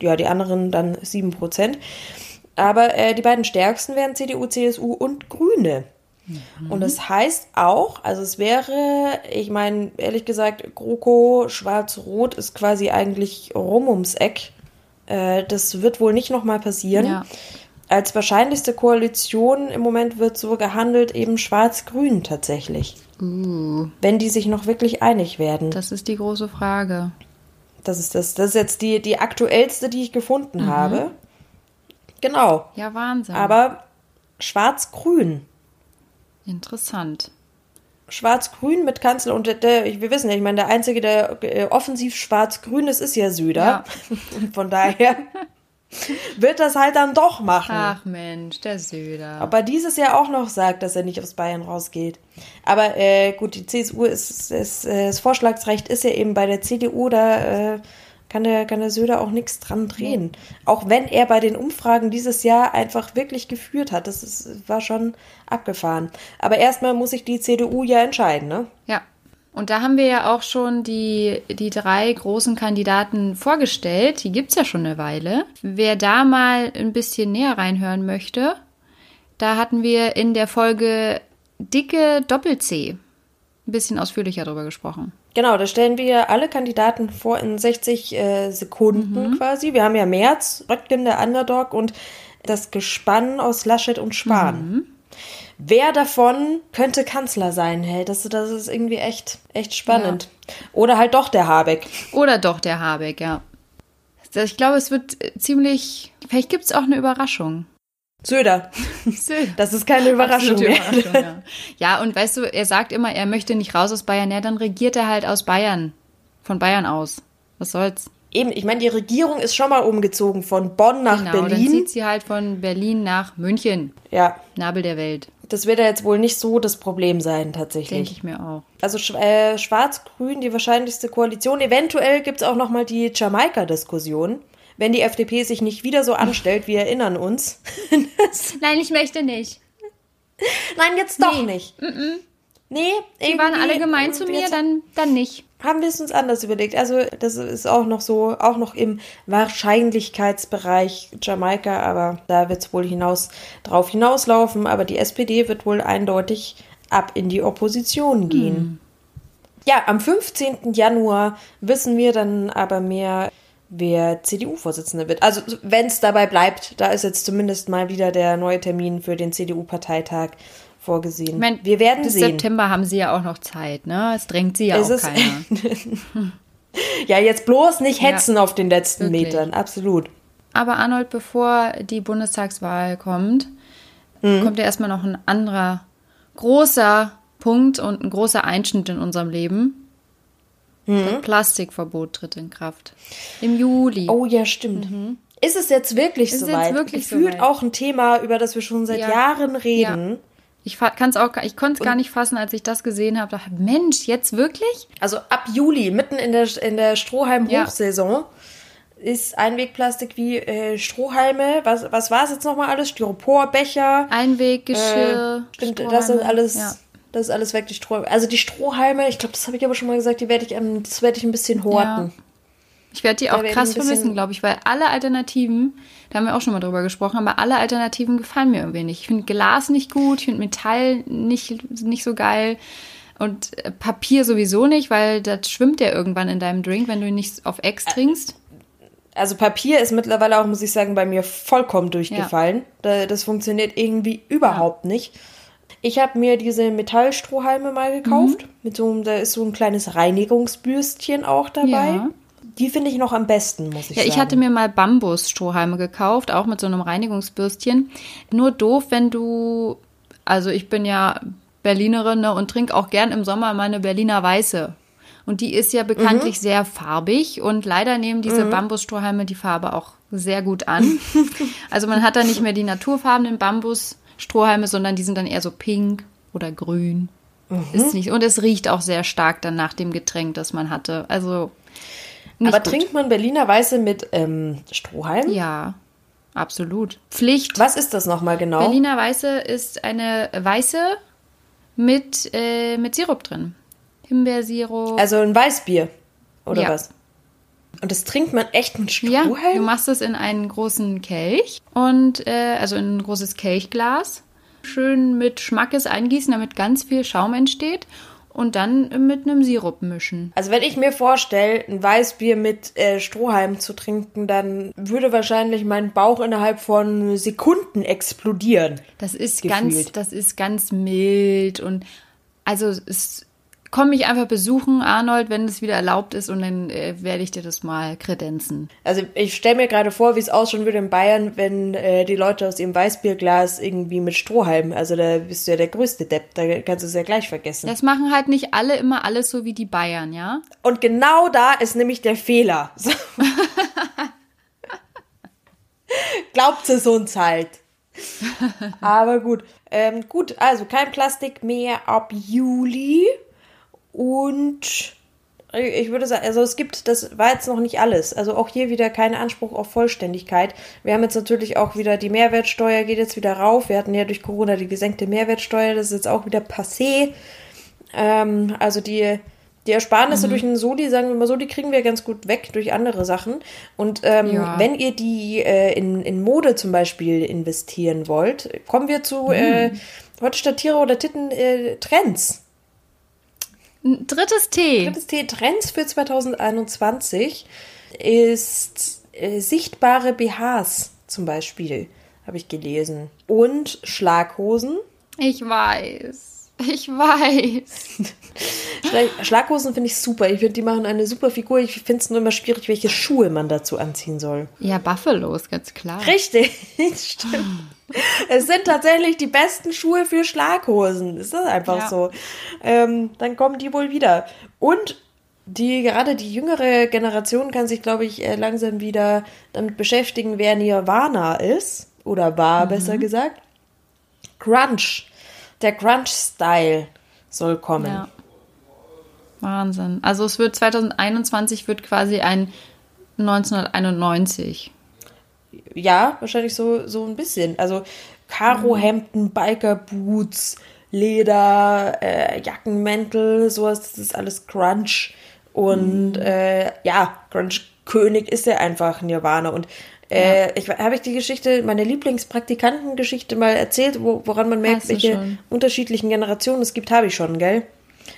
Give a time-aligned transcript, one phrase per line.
[0.00, 1.78] ja, die anderen dann 7 Prozent.
[2.56, 5.84] Aber äh, die beiden stärksten wären CDU, CSU und Grüne.
[6.68, 12.90] Und das heißt auch, also es wäre, ich meine, ehrlich gesagt, GroKo Schwarz-Rot ist quasi
[12.90, 14.51] eigentlich rum ums Eck.
[15.12, 17.06] Äh, das wird wohl nicht nochmal passieren.
[17.06, 17.26] Ja.
[17.88, 22.96] Als wahrscheinlichste Koalition im Moment wird so gehandelt, eben Schwarz-Grün tatsächlich.
[23.18, 25.70] Wenn die sich noch wirklich einig werden.
[25.70, 27.12] Das ist die große Frage.
[27.84, 28.34] Das ist das.
[28.34, 31.10] Das ist jetzt die, die aktuellste, die ich gefunden habe.
[32.20, 32.64] Genau.
[32.74, 33.34] Ja, Wahnsinn.
[33.34, 33.84] Aber
[34.40, 35.42] Schwarz-Grün.
[36.46, 37.30] Interessant.
[38.12, 41.66] Schwarz-Grün mit Kanzler und der, der, wir wissen ja, ich meine, der Einzige, der äh,
[41.70, 43.84] offensiv schwarz-grün ist, ist ja Söder.
[44.10, 44.16] Ja.
[44.52, 45.16] Von daher
[46.36, 47.74] wird das halt dann doch machen.
[47.74, 49.40] Ach Mensch, der Söder.
[49.42, 52.18] Ob er dieses Jahr auch noch sagt, dass er nicht aus Bayern rausgeht.
[52.64, 56.60] Aber äh, gut, die CSU ist, ist äh, das Vorschlagsrecht ist ja eben bei der
[56.60, 57.80] CDU, da äh,
[58.32, 60.32] kann der, kann der Söder auch nichts dran drehen.
[60.64, 64.06] Auch wenn er bei den Umfragen dieses Jahr einfach wirklich geführt hat.
[64.06, 65.12] Das ist, war schon
[65.46, 66.10] abgefahren.
[66.38, 68.66] Aber erstmal muss sich die CDU ja entscheiden, ne?
[68.86, 69.02] Ja.
[69.52, 74.24] Und da haben wir ja auch schon die, die drei großen Kandidaten vorgestellt.
[74.24, 75.44] Die gibt's ja schon eine Weile.
[75.60, 78.54] Wer da mal ein bisschen näher reinhören möchte,
[79.36, 81.20] da hatten wir in der Folge
[81.58, 82.96] Dicke Doppel-C
[83.66, 85.12] ein bisschen ausführlicher darüber gesprochen.
[85.34, 89.72] Genau, da stellen wir alle Kandidaten vor in 60 äh, Sekunden quasi.
[89.72, 91.92] Wir haben ja März, Röttgen der Underdog und
[92.42, 94.84] das Gespann aus Laschet und Spahn.
[95.58, 97.82] Wer davon könnte Kanzler sein?
[97.82, 100.28] Hey, das, das ist irgendwie echt, echt spannend.
[100.72, 101.86] Oder halt doch der Habeck.
[102.12, 103.42] Oder doch der Habeck, ja.
[104.34, 106.12] Ich glaube, es wird äh, ziemlich.
[106.28, 107.66] Vielleicht gibt's auch eine Überraschung.
[108.22, 108.70] Söder.
[109.56, 110.58] Das ist keine Überraschung.
[110.60, 111.42] Überraschung, ja.
[111.78, 114.30] ja, und weißt du, er sagt immer, er möchte nicht raus aus Bayern.
[114.30, 115.92] Ja, dann regiert er halt aus Bayern.
[116.42, 117.22] Von Bayern aus.
[117.58, 118.10] Was soll's?
[118.34, 121.70] Eben, ich meine, die Regierung ist schon mal umgezogen von Bonn nach Genau, dann Berlin.
[121.70, 123.92] zieht sie halt von Berlin nach München.
[124.10, 125.28] Ja, Nabel der Welt.
[125.50, 127.90] das wird ja jetzt wohl nicht so das Problem sein, tatsächlich.
[127.90, 128.62] Denke ich mir auch.
[128.80, 131.60] Also Sch äh, Schwarz-Grün, die wahrscheinlichste Koalition.
[131.60, 134.38] Eventuell gibt es auch noch mal die Jamaika-Diskussion.
[134.76, 137.60] Wenn die FDP sich nicht wieder so anstellt, wir erinnern uns.
[138.60, 139.60] Nein, ich möchte nicht.
[140.76, 141.54] Nein, jetzt doch Nee.
[141.54, 141.74] nicht.
[142.68, 145.44] Nee, Die waren alle gemein zu mir, dann, dann nicht.
[145.62, 146.74] haben wir es uns anders überlegt.
[146.74, 152.72] Also das ist auch noch so, auch noch im Wahrscheinlichkeitsbereich Jamaika, aber da wird es
[152.72, 153.28] wohl hinaus
[153.62, 154.66] drauf hinauslaufen.
[154.66, 156.56] Aber die SPD wird wohl eindeutig
[156.90, 158.80] ab in die Opposition gehen.
[159.66, 160.72] Ja, am 15.
[160.72, 163.30] Januar wissen wir dann aber mehr,
[163.74, 165.22] wer CDU-Vorsitzende wird.
[165.22, 169.16] Also wenn es dabei bleibt, da ist jetzt zumindest mal wieder der neue Termin für
[169.16, 170.30] den CDU-Parteitag
[170.78, 171.34] vorgesehen.
[171.34, 172.32] Ich mein, wir werden bis sehen.
[172.32, 174.12] September haben sie ja auch noch Zeit, ne?
[174.14, 176.32] Es drängt sie ja Es auch ist- keiner.
[177.06, 179.24] Ja, jetzt bloß nicht Ja, hetzen auf den letzten wirklich.
[179.24, 180.08] Metern, absolut.
[180.54, 183.48] Aber Arnold, bevor die Bundestagswahl kommt,
[184.22, 184.42] Mhm.
[184.42, 185.84] kommt ja erstmal noch ein anderer
[186.36, 189.81] großer Punkt und ein großer Einschnitt in unserem Leben.
[190.86, 192.92] Das Plastikverbot tritt in Kraft.
[193.40, 194.02] Im Juli.
[194.02, 194.10] Mhm.
[194.10, 194.88] Oh ja, stimmt.
[195.40, 196.36] Ist es jetzt wirklich Mhm.
[196.36, 196.66] Ist es soweit?
[196.66, 197.40] jetzt wirklich Gefühlt soweit?
[197.40, 199.10] auch ein Thema, über das wir schon seit Ja.
[199.10, 200.18] Jahren reden.
[200.64, 203.32] Ich kann es auch, ich konnte es gar nicht fassen, als ich das gesehen habe.
[203.32, 204.88] Dachte, Mensch, jetzt wirklich?
[205.00, 208.24] Also ab Juli, mitten in der, in der Strohhalm-Hochsaison,
[209.02, 211.62] ist Einwegplastik wie äh, Strohhalme.
[211.64, 212.90] Was, was war es jetzt nochmal alles?
[212.90, 214.06] Styroporbecher.
[214.10, 215.44] Einweggeschirr.
[215.52, 216.78] Äh, stimmt, das ist alles.
[217.12, 217.18] Ja.
[217.18, 218.10] Das ist alles weg, die Strohhalme.
[218.10, 220.52] Also die Strohhalme, ich glaube, das habe ich aber schon mal gesagt, die werde ich,
[220.52, 222.12] ähm, das werde ich ein bisschen horten.
[222.94, 225.78] Ich werde die auch werden krass vermissen, glaube ich, weil alle Alternativen,
[226.10, 229.00] da haben wir auch schon mal drüber gesprochen, aber alle Alternativen gefallen mir irgendwie nicht.
[229.00, 232.58] Ich finde Glas nicht gut, ich finde Metall nicht, nicht so geil
[233.18, 237.06] und äh, Papier sowieso nicht, weil das schwimmt ja irgendwann in deinem Drink, wenn du
[237.06, 238.34] ihn nicht auf Ex trinkst.
[239.14, 242.62] Also Papier ist mittlerweile auch, muss ich sagen, bei mir vollkommen durchgefallen.
[242.80, 245.12] Da, das funktioniert irgendwie überhaupt nicht.
[245.82, 248.46] Ich habe mir diese Metallstrohhalme mal gekauft.
[248.62, 251.68] Mit so einem, da ist so ein kleines Reinigungsbürstchen auch dabei.
[251.96, 252.08] Ja.
[252.58, 254.08] Die finde ich noch am besten, muss ich Ja, sagen.
[254.08, 257.90] ich hatte mir mal Bambusstrohhalme gekauft, auch mit so einem Reinigungsbürstchen.
[258.30, 259.76] Nur doof, wenn du,
[260.24, 261.18] also ich bin ja
[261.62, 264.74] Berlinerin ne, und trinke auch gern im Sommer meine Berliner Weiße.
[265.24, 266.40] Und die ist ja bekanntlich Mhm.
[266.42, 270.98] sehr farbig und leider nehmen diese Bambusstrohhalme die Farbe auch sehr gut an.
[271.70, 273.38] also man hat da nicht mehr die naturfarbenen
[274.26, 277.08] Bambusstrohhalme, sondern die sind dann eher so pink oder grün.
[277.48, 277.64] Mhm.
[277.72, 281.04] Ist nicht, und es riecht auch sehr stark dann nach dem Getränk, das man hatte.
[281.08, 281.50] Also
[282.40, 282.64] Aber gut.
[282.64, 285.30] trinkt man Berliner Weiße mit ähm, Strohhalm?
[285.30, 285.74] Ja,
[286.34, 286.98] absolut.
[287.10, 287.58] Pflicht.
[287.58, 288.60] Was ist das nochmal genau?
[288.60, 290.78] Berliner Weiße ist eine Weiße
[291.76, 293.54] mit, äh, mit Sirup drin.
[294.06, 294.98] Himbeersirup.
[294.98, 295.88] Also ein Weißbier.
[296.46, 296.68] Oder Ja.
[296.70, 296.90] was?
[297.80, 299.56] Und das trinkt man echt mit ja, Strohhalm?
[299.56, 304.22] du machst es in einen großen Kelch und äh, also in ein großes Kelchglas.
[304.62, 307.86] Schön mit Schmackes eingießen, damit ganz viel Schaum entsteht.
[308.34, 310.32] Und dann mit einem Sirup mischen.
[310.34, 315.66] Also wenn ich mir vorstelle, ein Weißbier mit äh, Strohhalm zu trinken, dann würde wahrscheinlich
[315.66, 318.80] mein Bauch innerhalb von Sekunden explodieren.
[318.96, 319.60] Das ist Gefühlt.
[319.60, 321.84] ganz, das ist ganz mild und
[322.46, 323.26] also es
[323.72, 327.32] komm mich einfach besuchen, Arnold, wenn es wieder erlaubt ist und dann äh, werde ich
[327.32, 328.68] dir das mal kredenzen.
[328.84, 332.14] Also ich stelle mir gerade vor, wie es ausschauen würde in Bayern, wenn äh, die
[332.14, 336.34] Leute aus ihrem Weißbierglas irgendwie mit Strohhalmen, also da bist du ja der größte Depp,
[336.34, 337.66] da kannst du es ja gleich vergessen.
[337.66, 340.42] Das machen halt nicht alle immer alles so wie die Bayern, ja?
[340.62, 342.72] Und genau da ist nämlich der Fehler.
[346.34, 347.48] Glaubt es uns halt.
[348.82, 349.44] Aber gut.
[349.70, 353.06] Ähm, gut, also kein Plastik mehr ab Juli.
[353.92, 354.94] Und
[355.54, 358.14] ich würde sagen, also es gibt, das war jetzt noch nicht alles.
[358.14, 360.54] Also auch hier wieder kein Anspruch auf Vollständigkeit.
[360.82, 363.68] Wir haben jetzt natürlich auch wieder die Mehrwertsteuer geht jetzt wieder rauf.
[363.68, 367.12] Wir hatten ja durch Corona die gesenkte Mehrwertsteuer, das ist jetzt auch wieder passé.
[367.94, 369.18] Ähm, also die,
[369.66, 370.30] die Ersparnisse mhm.
[370.30, 373.04] durch einen Soli, sagen wir mal so, die kriegen wir ganz gut weg durch andere
[373.04, 373.40] Sachen.
[373.76, 374.58] Und ähm, ja.
[374.58, 379.32] wenn ihr die äh, in, in Mode zum Beispiel investieren wollt, kommen wir zu mhm.
[379.32, 379.70] äh,
[380.22, 382.41] heute statt Tiere oder Titten äh, Trends.
[383.82, 384.84] Drittes T.
[384.86, 385.24] Drittes T.
[385.24, 387.46] Trends für 2021
[387.98, 391.88] ist äh, sichtbare BHs zum Beispiel,
[392.26, 393.10] habe ich gelesen.
[393.26, 394.78] Und Schlaghosen.
[395.18, 396.31] Ich weiß.
[396.70, 398.12] Ich weiß.
[399.22, 400.28] Schlaghosen finde ich super.
[400.28, 401.58] Ich finde, die machen eine super Figur.
[401.58, 404.48] Ich finde es nur immer schwierig, welche Schuhe man dazu anziehen soll.
[404.58, 406.04] Ja, Buffalos, ganz klar.
[406.06, 406.52] Richtig,
[406.96, 407.44] stimmt.
[408.28, 411.16] es sind tatsächlich die besten Schuhe für Schlaghosen.
[411.16, 411.88] Ist das einfach ja.
[411.88, 412.10] so?
[412.62, 414.26] Ähm, dann kommen die wohl wieder.
[414.58, 415.02] Und
[415.44, 420.54] die gerade die jüngere Generation kann sich, glaube ich, äh, langsam wieder damit beschäftigen, wer
[420.56, 421.88] Nirvana ist.
[422.04, 422.70] Oder war, mhm.
[422.70, 423.40] besser gesagt.
[424.38, 424.82] Grunge
[425.62, 426.88] der Grunge-Style
[427.30, 427.86] soll kommen.
[427.86, 428.08] Ja.
[429.40, 429.98] Wahnsinn.
[430.02, 432.52] Also es wird 2021 wird quasi ein
[433.18, 434.70] 1991.
[435.74, 437.58] Ja, wahrscheinlich so, so ein bisschen.
[437.58, 437.82] Also
[438.28, 440.56] Karohemden, Biker-Boots,
[440.90, 445.10] Leder, äh, Jackenmäntel, sowas, das ist alles Grunge.
[445.52, 446.22] Und mhm.
[446.22, 449.50] äh, ja, Grunge-König ist ja einfach Nirvana.
[449.50, 449.66] Und
[450.12, 450.52] äh, ja.
[450.54, 455.38] ich habe ich die Geschichte, meine Lieblingspraktikantengeschichte mal erzählt, wo, woran man merkt, welche schon.
[455.50, 457.62] unterschiedlichen Generationen es gibt, habe ich schon, gell?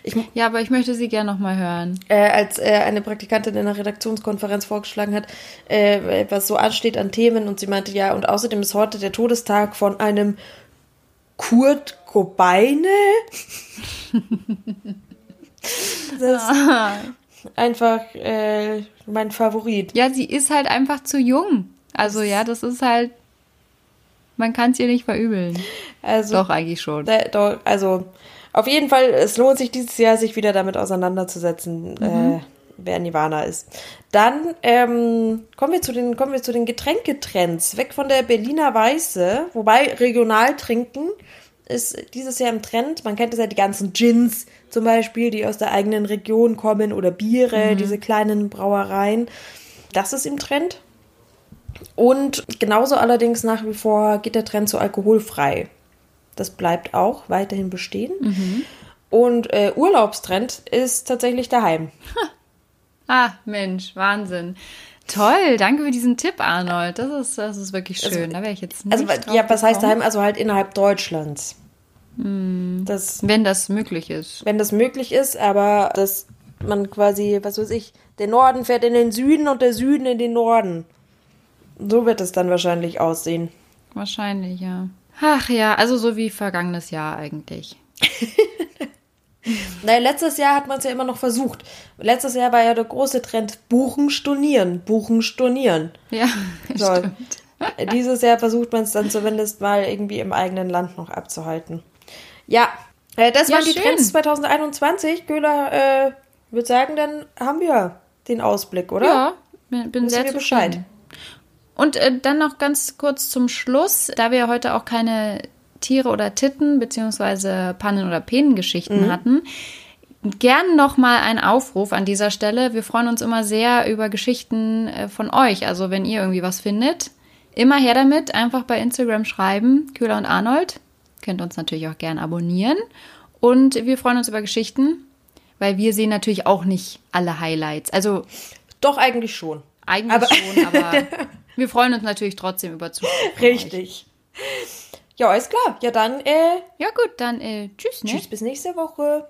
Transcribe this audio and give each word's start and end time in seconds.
Ich, 0.03 0.17
ja, 0.35 0.47
aber 0.47 0.61
ich 0.61 0.71
möchte 0.71 0.95
sie 0.95 1.09
gerne 1.09 1.33
nochmal 1.33 1.57
hören. 1.57 2.01
Äh, 2.09 2.31
als 2.31 2.59
äh, 2.59 2.65
eine 2.65 3.01
Praktikantin 3.01 3.55
in 3.55 3.61
einer 3.61 3.77
Redaktionskonferenz 3.77 4.65
vorgeschlagen 4.65 5.15
hat, 5.15 5.27
äh, 5.69 6.27
was 6.29 6.47
so 6.47 6.57
ansteht 6.57 6.97
an 6.97 7.11
Themen 7.11 7.49
und 7.49 7.61
sie 7.61 7.67
meinte, 7.67 7.93
ja, 7.93 8.15
und 8.15 8.29
außerdem 8.29 8.61
ist 8.61 8.75
heute 8.75 8.99
der 8.99 9.13
Todestag 9.13 9.77
von 9.77 10.01
einem 10.01 10.37
Kurt 11.37 11.99
Cobaine. 12.07 12.87
das 16.21 16.43
ist 16.43 17.53
einfach 17.57 18.01
äh, 18.15 18.83
mein 19.07 19.31
Favorit. 19.31 19.97
Ja, 19.97 20.11
sie 20.11 20.25
ist 20.25 20.51
halt 20.51 20.67
einfach 20.67 21.03
zu 21.03 21.19
jung. 21.19 21.71
Also 21.95 22.23
ja, 22.23 22.45
das 22.45 22.63
ist 22.63 22.83
halt, 22.83 23.11
man 24.37 24.53
kann 24.53 24.73
es 24.73 24.81
ihr 24.81 24.87
nicht 24.87 25.05
verübeln. 25.05 25.59
Also, 26.03 26.35
doch, 26.35 26.51
eigentlich 26.51 26.81
schon. 26.81 27.07
Da, 27.07 27.19
doch, 27.29 27.59
also 27.65 28.05
auf 28.53 28.67
jeden 28.67 28.89
Fall, 28.89 29.05
es 29.11 29.37
lohnt 29.37 29.59
sich 29.59 29.71
dieses 29.71 29.97
Jahr, 29.99 30.17
sich 30.17 30.37
wieder 30.37 30.53
damit 30.53 30.77
auseinanderzusetzen, 30.77 31.95
mhm. 31.95 32.37
äh, 32.37 32.41
wer 32.77 32.99
Nirvana 32.99 33.43
ist. 33.43 33.69
Dann 34.13 34.55
ähm, 34.63 35.45
kommen 35.57 35.73
wir 35.73 35.83
zu 35.83 35.93
den 35.93 36.17
kommen 36.17 36.33
wir 36.33 36.43
zu 36.43 36.53
den 36.53 36.67
Getränketrends. 36.67 37.77
Weg 37.77 37.95
von 37.95 38.09
der 38.09 38.23
Berliner 38.23 38.75
Weiße, 38.75 39.47
wobei 39.55 39.95
regional 39.95 40.57
trinken 40.57 41.09
ist 41.67 42.15
dieses 42.15 42.39
Jahr 42.39 42.51
im 42.51 42.63
Trend. 42.63 43.05
Man 43.05 43.17
kennt 43.17 43.33
es 43.33 43.41
ja 43.41 43.47
die 43.47 43.57
ganzen 43.57 43.93
Gins 43.93 44.47
zum 44.69 44.85
Beispiel, 44.85 45.31
die 45.31 45.47
aus 45.47 45.59
der 45.59 45.73
eigenen 45.73 46.05
Region 46.05 46.57
kommen 46.57 46.93
oder 46.93 47.11
Biere, 47.11 47.73
mhm. 47.73 47.77
diese 47.79 47.99
kleinen 47.99 48.51
Brauereien. 48.51 49.29
Das 49.93 50.13
ist 50.13 50.27
im 50.27 50.39
Trend. 50.39 50.81
Und 51.97 52.45
genauso 52.59 52.97
allerdings 52.97 53.45
nach 53.45 53.65
wie 53.65 53.75
vor 53.75 54.19
geht 54.19 54.35
der 54.35 54.45
Trend 54.45 54.69
zu 54.69 54.79
alkoholfrei. 54.79 55.69
Das 56.37 56.51
bleibt 56.51 56.95
auch 56.95 57.25
weiterhin 57.29 57.71
bestehen. 57.71 58.13
Mhm. 58.21 58.65
Und 59.11 59.53
äh, 59.53 59.73
Urlaubstrend 59.77 60.63
ist 60.71 61.07
tatsächlich 61.09 61.49
daheim. 61.49 61.91
Ah, 63.07 63.33
Mensch, 63.45 63.95
Wahnsinn. 63.95 64.57
Toll, 65.07 65.59
danke 65.59 65.85
für 65.85 65.91
diesen 65.91 66.17
Tipp, 66.17 66.37
Arnold. 66.39 66.99
Das 66.99 67.11
ist, 67.11 67.39
das 67.39 67.59
ist 67.59 67.73
wirklich 67.75 68.03
also, 68.03 68.17
schön. 68.17 68.25
Also, 68.25 68.37
da 68.37 68.43
wäre 68.43 68.53
ich 68.53 68.63
jetzt 68.63 68.87
nicht 68.87 68.93
Also, 68.93 69.33
ja, 69.33 69.49
was 69.49 69.63
heißt 69.63 69.83
daheim? 69.83 70.01
Also 70.01 70.23
halt 70.23 70.39
innerhalb 70.39 70.73
Deutschlands. 70.75 71.57
Mm, 72.17 72.85
das, 72.85 73.21
wenn 73.23 73.45
das 73.45 73.69
möglich 73.69 74.09
ist. 74.09 74.45
Wenn 74.47 74.57
das 74.57 74.73
möglich 74.73 75.13
ist, 75.13 75.37
aber 75.37 75.91
dass 75.95 76.27
man 76.67 76.91
quasi, 76.91 77.39
was 77.43 77.59
weiß 77.59 77.71
ich, 77.71 77.93
der 78.19 78.29
Norden 78.29 78.65
fährt 78.65 78.85
in 78.85 78.95
den 78.95 79.13
Süden 79.13 79.49
und 79.49 79.61
der 79.61 79.75
Süden 79.75 80.07
in 80.07 80.19
den 80.19 80.33
Norden. 80.33 80.87
So 81.79 82.07
wird 82.07 82.21
es 82.21 82.33
dann 82.33 82.51
wahrscheinlich 82.51 83.01
aussehen. 83.01 83.51
Wahrscheinlich, 83.95 84.61
ja. 84.61 84.89
Ach 85.21 85.49
ja, 85.49 85.75
also 85.75 85.97
so 85.97 86.17
wie 86.17 86.31
vergangenes 86.31 86.91
Jahr 86.91 87.17
eigentlich. 87.17 87.77
Naja, 89.83 89.99
letztes 89.99 90.39
Jahr 90.39 90.57
hat 90.57 90.67
man 90.67 90.79
es 90.79 90.85
ja 90.85 90.91
immer 90.91 91.05
noch 91.05 91.19
versucht. 91.19 91.65
Letztes 91.99 92.35
Jahr 92.35 92.53
war 92.53 92.63
ja 92.63 92.75
der 92.75 92.85
große 92.85 93.21
Trend 93.21 93.69
Buchen, 93.69 94.09
Stornieren, 94.09 94.81
Buchen, 94.81 95.21
Stornieren. 95.21 95.93
Ja, 96.11 96.29
so. 96.75 96.95
stimmt. 96.95 97.93
Dieses 97.93 98.23
Jahr 98.23 98.39
versucht 98.39 98.73
man 98.73 98.83
es 98.83 98.93
dann 98.93 99.11
zumindest 99.11 99.61
mal 99.61 99.85
irgendwie 99.85 100.21
im 100.21 100.33
eigenen 100.33 100.69
Land 100.69 100.97
noch 100.97 101.11
abzuhalten. 101.11 101.83
Ja, 102.47 102.69
äh, 103.17 103.33
das 103.33 103.49
ja, 103.49 103.57
waren 103.57 103.65
die 103.65 103.73
schön. 103.73 103.83
Trends 103.83 104.09
2021. 104.09 105.27
Köhler, 105.27 105.73
äh, 105.73 106.13
würde 106.51 106.67
sagen, 106.67 106.97
dann 106.97 107.27
haben 107.39 107.61
wir 107.61 108.01
den 108.29 108.41
Ausblick, 108.41 108.93
oder? 108.93 109.07
Ja, 109.07 109.35
bin 109.69 109.93
Wissen 109.95 110.09
sehr 110.09 110.21
zufrieden. 110.21 110.35
Bescheid. 110.35 110.81
Und 111.75 111.97
äh, 111.97 112.19
dann 112.21 112.39
noch 112.39 112.59
ganz 112.59 112.99
kurz 112.99 113.31
zum 113.31 113.49
Schluss, 113.49 114.11
da 114.17 114.31
wir 114.31 114.49
heute 114.49 114.75
auch 114.75 114.85
keine 114.85 115.43
Tiere 115.81 116.09
oder 116.09 116.35
Titten 116.35 116.79
beziehungsweise 116.79 117.75
Pannen- 117.79 118.07
oder 118.07 118.21
Penengeschichten 118.21 119.07
mhm. 119.07 119.13
hatten, 119.13 119.43
gern 120.39 120.77
noch 120.77 120.97
mal 120.97 121.21
ein 121.21 121.39
Aufruf 121.39 121.93
an 121.93 122.05
dieser 122.05 122.31
Stelle. 122.31 122.73
Wir 122.75 122.83
freuen 122.83 123.09
uns 123.09 123.21
immer 123.21 123.45
sehr 123.45 123.91
über 123.91 124.09
Geschichten 124.09 124.89
äh, 124.89 125.09
von 125.09 125.31
euch. 125.33 125.67
Also 125.67 125.91
wenn 125.91 126.05
ihr 126.05 126.21
irgendwie 126.21 126.43
was 126.43 126.61
findet, 126.61 127.11
immer 127.55 127.77
her 127.77 127.95
damit. 127.95 128.35
Einfach 128.35 128.65
bei 128.65 128.81
Instagram 128.81 129.25
schreiben, 129.25 129.93
Köhler 129.95 130.17
und 130.17 130.27
Arnold. 130.27 130.81
Könnt 131.23 131.41
uns 131.41 131.57
natürlich 131.57 131.89
auch 131.89 131.99
gern 131.99 132.19
abonnieren. 132.19 132.79
Und 133.41 133.75
wir 133.75 133.99
freuen 133.99 134.19
uns 134.19 134.29
über 134.29 134.41
Geschichten, 134.41 135.07
weil 135.59 135.77
wir 135.77 135.93
sehen 135.93 136.11
natürlich 136.11 136.47
auch 136.47 136.65
nicht 136.65 137.01
alle 137.13 137.41
Highlights. 137.41 137.91
Also 137.91 138.25
doch 138.81 138.97
eigentlich 138.97 139.37
schon. 139.37 139.63
Eigentlich 139.87 140.13
aber 140.13 140.27
schon, 140.27 140.67
aber 140.67 140.93
Wir 141.57 141.69
freuen 141.69 141.95
uns 141.95 142.03
natürlich 142.03 142.37
trotzdem 142.37 142.73
über 142.75 142.93
Zuschauer. 142.93 143.13
Richtig. 143.41 144.07
Ja, 145.17 145.35
ist 145.35 145.51
klar. 145.51 145.79
Ja, 145.83 145.91
dann, 145.91 146.21
äh. 146.21 146.61
Ja, 146.79 146.89
gut, 146.91 147.13
dann, 147.19 147.41
äh, 147.41 147.71
tschüss, 147.79 148.03
ne? 148.03 148.11
Tschüss, 148.11 148.27
bis 148.27 148.41
nächste 148.41 148.75
Woche. 148.75 149.29